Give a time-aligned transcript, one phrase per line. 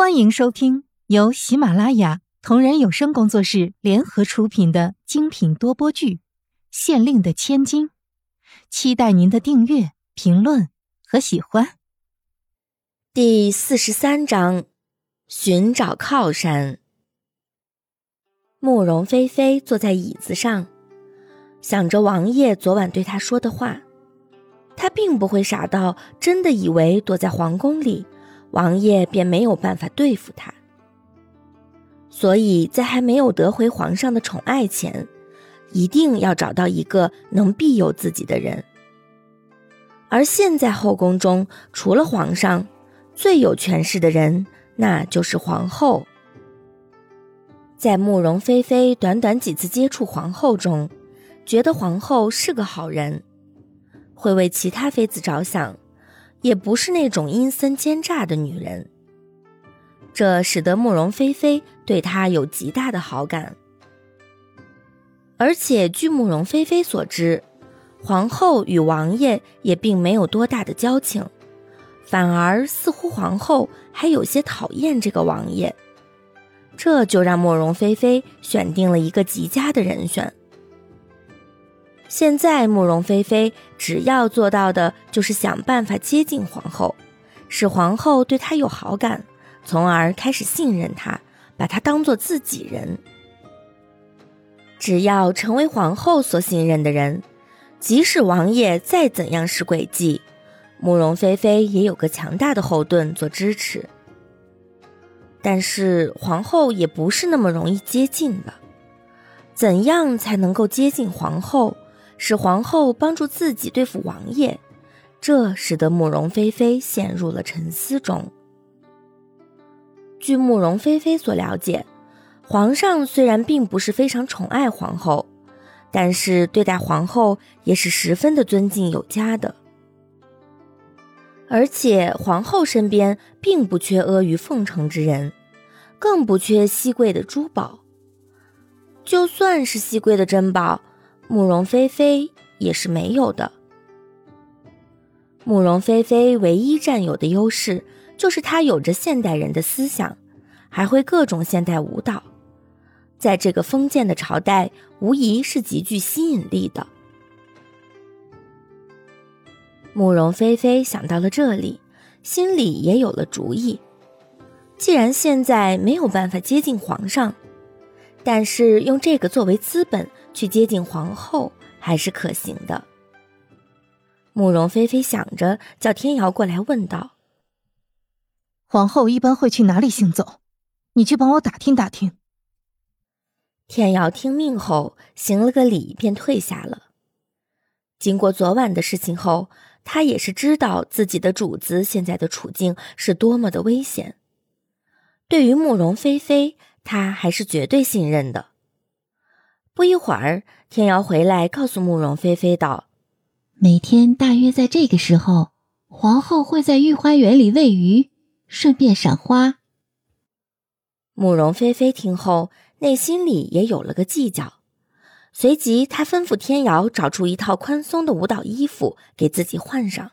[0.00, 6.14] 欢迎收听由喜马拉雅同人有声工作室联合出品的精品多播剧
[6.70, 7.88] 《县令的千金》，
[8.70, 10.70] 期待您的订阅、评论
[11.06, 11.74] 和喜欢。
[13.12, 14.64] 第四十三章：
[15.28, 16.78] 寻找靠山。
[18.58, 20.66] 慕容菲菲坐在椅子上，
[21.60, 23.78] 想着王爷昨晚对她说的话。
[24.74, 28.06] 她并不会傻到真的以为躲在皇宫里。
[28.50, 30.52] 王爷便没有办法对付他，
[32.08, 35.06] 所以在还没有得回皇上的宠爱前，
[35.72, 38.64] 一定要找到一个能庇佑自己的人。
[40.08, 42.66] 而现在后宫中，除了皇上，
[43.14, 44.44] 最有权势的人
[44.74, 46.04] 那就是皇后。
[47.76, 50.90] 在慕容菲菲短短几次接触皇后中，
[51.46, 53.22] 觉得皇后是个好人，
[54.14, 55.76] 会为其他妃子着想。
[56.42, 58.88] 也不是那种阴森奸诈的女人，
[60.12, 63.56] 这使得慕容菲菲对她有极大的好感。
[65.36, 67.42] 而且据慕容菲菲所知，
[68.02, 71.24] 皇后与王爷也并没有多大的交情，
[72.04, 75.74] 反而似乎皇后还有些讨厌这个王爷，
[76.76, 80.32] 这就让慕容菲菲选定了一个极佳的人选。
[82.10, 86.96] 现在慕容菲菲只要做到的就是想办法接近皇后，
[87.48, 89.22] 使皇后对她有好感，
[89.64, 91.20] 从而开始信任她，
[91.56, 92.98] 把她当做自己人。
[94.80, 97.22] 只要成为皇后所信任的人，
[97.78, 100.20] 即使王爷再怎样使诡计，
[100.80, 103.88] 慕容菲菲也有个强大的后盾做支持。
[105.40, 108.52] 但是皇后也不是那么容易接近的，
[109.54, 111.76] 怎样才能够接近皇后？
[112.22, 114.60] 使皇后帮助自己对付王爷，
[115.22, 118.30] 这使得慕容菲菲陷入了沉思中。
[120.18, 121.86] 据慕容菲菲所了解，
[122.46, 125.24] 皇上虽然并不是非常宠爱皇后，
[125.90, 129.54] 但是对待皇后也是十分的尊敬有加的。
[131.48, 135.32] 而且皇后身边并不缺阿谀奉承之人，
[135.98, 137.78] 更不缺稀贵的珠宝。
[139.04, 140.82] 就算是稀贵的珍宝。
[141.32, 143.52] 慕容菲菲也是没有的。
[145.44, 147.84] 慕容菲菲唯一占有的优势
[148.16, 150.18] 就是她有着现代人的思想，
[150.68, 152.20] 还会各种现代舞蹈，
[153.16, 156.84] 在这个封建的朝代，无疑是极具吸引力的。
[159.92, 161.80] 慕容菲菲想到了这里，
[162.24, 163.78] 心里也有了主意。
[164.78, 167.32] 既然现在没有办法接近皇上，
[168.22, 170.08] 但是用这个作为资本。
[170.32, 172.84] 去接近皇后还是可行的。
[174.32, 177.16] 慕容菲菲想着，叫天瑶过来问道
[178.68, 180.40] ：“皇后一般会去哪里行走？
[180.92, 182.12] 你去帮我打听打听。”
[183.66, 186.84] 天瑶听命后，行了个礼，便退下了。
[187.98, 189.50] 经过昨晚的事情后，
[189.82, 194.16] 他也是知道自己的主子现在的处境是多么的危险。
[195.28, 196.56] 对于慕容菲菲，
[196.90, 198.46] 他还是绝对信任的。
[199.74, 202.88] 不一会儿，天瑶回来告诉慕容菲菲道
[203.54, 205.50] ：“每天大约在这个时候，
[205.86, 208.10] 皇后会在御花园里喂鱼，
[208.48, 209.60] 顺便赏花。”
[211.14, 214.54] 慕容菲菲听后，内心里也有了个计较，
[215.32, 220.10] 随即她吩咐天瑶找出一套宽松的舞蹈衣服给自己换上，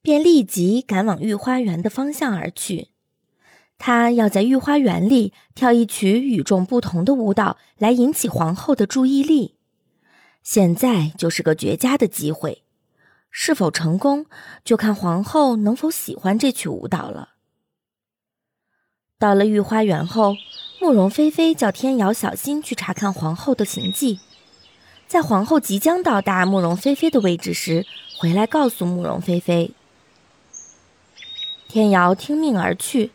[0.00, 2.93] 便立即赶往御花园的方向而去。
[3.86, 9.56] 他要在御花园里跳一曲与众不同的舞蹈，来引起皇后的注意力。
[10.42, 12.62] 现在就是个绝佳的机会，
[13.30, 14.24] 是否成功，
[14.64, 17.34] 就看皇后能否喜欢这曲舞蹈了。
[19.18, 20.34] 到了御花园后，
[20.80, 24.18] 慕容菲菲叫天瑶小心去查看皇后的行迹，
[25.06, 27.84] 在皇后即将到达慕容菲菲的位置时，
[28.18, 29.72] 回来告诉慕容菲菲。
[31.68, 33.10] 天瑶听命而去。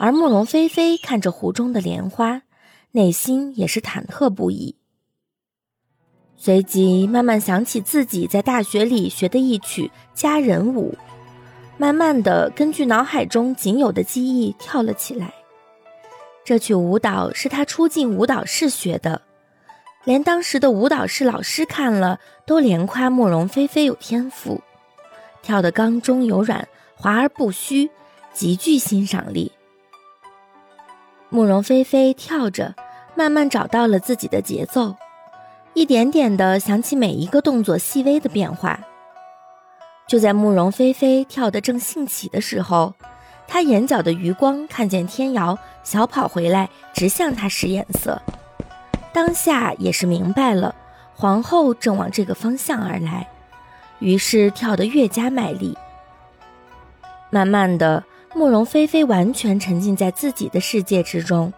[0.00, 2.42] 而慕容菲菲看着湖中的莲花，
[2.92, 4.76] 内心也是忐忑不已。
[6.36, 10.96] 随即慢慢想起自己在大学里学的一曲佳人舞，
[11.76, 15.34] 慢慢的根据脑海中仅有的记忆跳了起来。
[16.44, 19.20] 这曲舞蹈是他初进舞蹈室学的，
[20.04, 24.62] 连当时的舞蹈室老师看了都连夸慕容菲菲有天赋，
[25.42, 27.90] 跳得刚中有软，滑而不虚，
[28.32, 29.50] 极具欣赏力。
[31.30, 32.74] 慕容菲菲跳着，
[33.14, 34.96] 慢慢找到了自己的节奏，
[35.74, 38.80] 一点点的想起每一个动作细微的变化。
[40.06, 42.94] 就在慕容菲菲跳得正兴起的时候，
[43.46, 48.22] 他眼角的余光看见天瑶小跑回来，直向他使眼色。
[49.12, 50.74] 当下也是明白了，
[51.14, 53.28] 皇后正往这个方向而来，
[53.98, 55.76] 于是跳得越加卖力。
[57.28, 58.02] 慢慢的，
[58.34, 61.52] 慕容菲菲完全沉浸在自己的世界之中，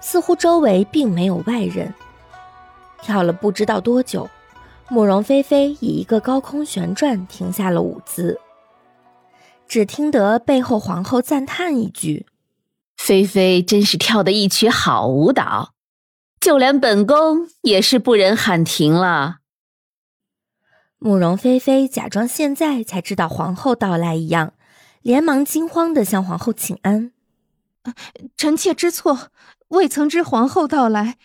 [0.00, 1.92] 似乎周围并没有外人。
[3.02, 4.28] 跳了不知道多久，
[4.88, 8.38] 慕容菲菲以一个高空旋转停下了舞姿。
[9.66, 12.26] 只听得背后皇后赞叹一句
[12.96, 15.72] ：“菲菲真是跳的一曲好舞蹈，
[16.40, 19.38] 就连本宫也是不忍喊停了。”
[20.98, 24.54] 慕容菲菲假装现在才知道皇后到来一样。
[25.08, 27.12] 连忙惊慌的向皇后请安
[28.36, 29.30] ：“臣妾知错，
[29.68, 31.16] 未曾知皇后到来。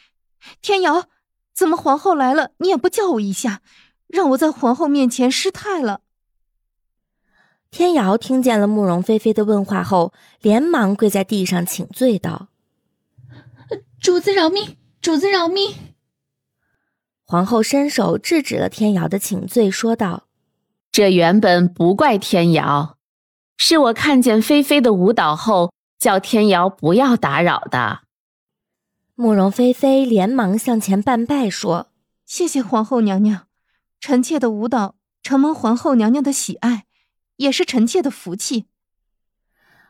[0.61, 1.09] 天瑶，
[1.53, 3.61] 怎么皇后来了，你也不叫我一下，
[4.07, 5.99] 让我在皇后面前失态了？”
[7.71, 12.47] 天瑶听见了慕容菲菲的问话后，连忙跪在地上请罪道
[13.99, 15.75] ：“主子饶命，主子饶命！”
[17.27, 20.27] 皇后伸手制止了天瑶的请罪，说道
[20.89, 22.97] ：“这原本不怪天瑶。”
[23.57, 28.01] 是我看见菲菲的舞蹈后，叫天瑶不要打扰的。
[29.15, 31.91] 慕容菲菲连忙向前半拜，说
[32.25, 33.47] ：“谢谢皇后娘娘，
[33.99, 36.85] 臣妾的舞蹈承蒙皇后娘娘的喜爱，
[37.37, 38.65] 也是臣妾的福气。”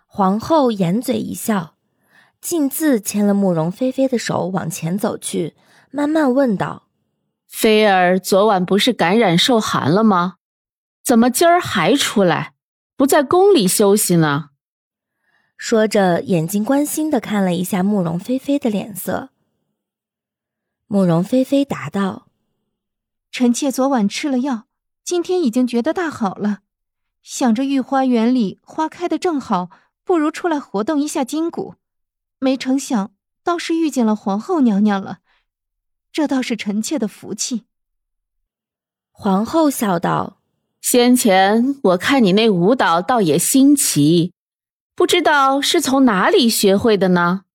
[0.06, 1.76] 皇后掩嘴一笑，
[2.40, 5.56] 径自牵了慕容菲菲的手往前走去，
[5.90, 6.88] 慢慢问道
[7.48, 10.36] ：“菲儿昨晚不是感染受寒了吗？
[11.04, 12.53] 怎么今儿还出来？”
[12.96, 14.52] 不在宫里休息呢。
[15.58, 19.30] 说着，眼睛关心的看了一下慕容菲菲的脸色。
[20.88, 22.28] 慕容菲菲答道
[23.32, 24.68] ：“臣妾昨晚吃了药，
[25.04, 26.60] 今天已经觉得大好了。
[27.22, 29.70] 想着御花园里花开的正好，
[30.04, 31.76] 不如出来活动一下筋骨。
[32.40, 35.20] 没成想，倒是遇见了皇后娘娘了。
[36.12, 37.64] 这倒是臣妾的福气。”
[39.12, 40.43] 皇后笑道。
[40.84, 44.34] 先前我看你那舞蹈倒也新奇，
[44.94, 47.46] 不知道是从哪里学会的呢？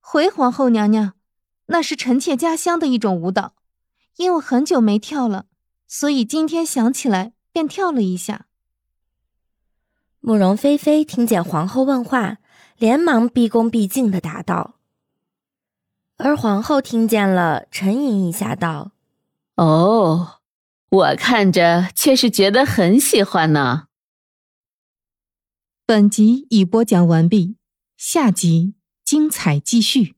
[0.00, 1.12] 回皇后娘娘，
[1.66, 3.52] 那是臣妾家乡的一种舞蹈，
[4.16, 5.44] 因为很久没跳了，
[5.86, 8.46] 所以今天想起来便跳了一下。
[10.20, 12.38] 慕容菲菲听见皇后问话，
[12.78, 14.76] 连忙毕恭毕敬的答道。
[16.16, 18.92] 而皇后听见了，沉吟一下道
[19.56, 20.38] ：“哦。”
[20.90, 23.86] 我看着却是觉得很喜欢呢。
[25.86, 27.56] 本集已播讲完毕，
[27.96, 30.16] 下集精彩继续。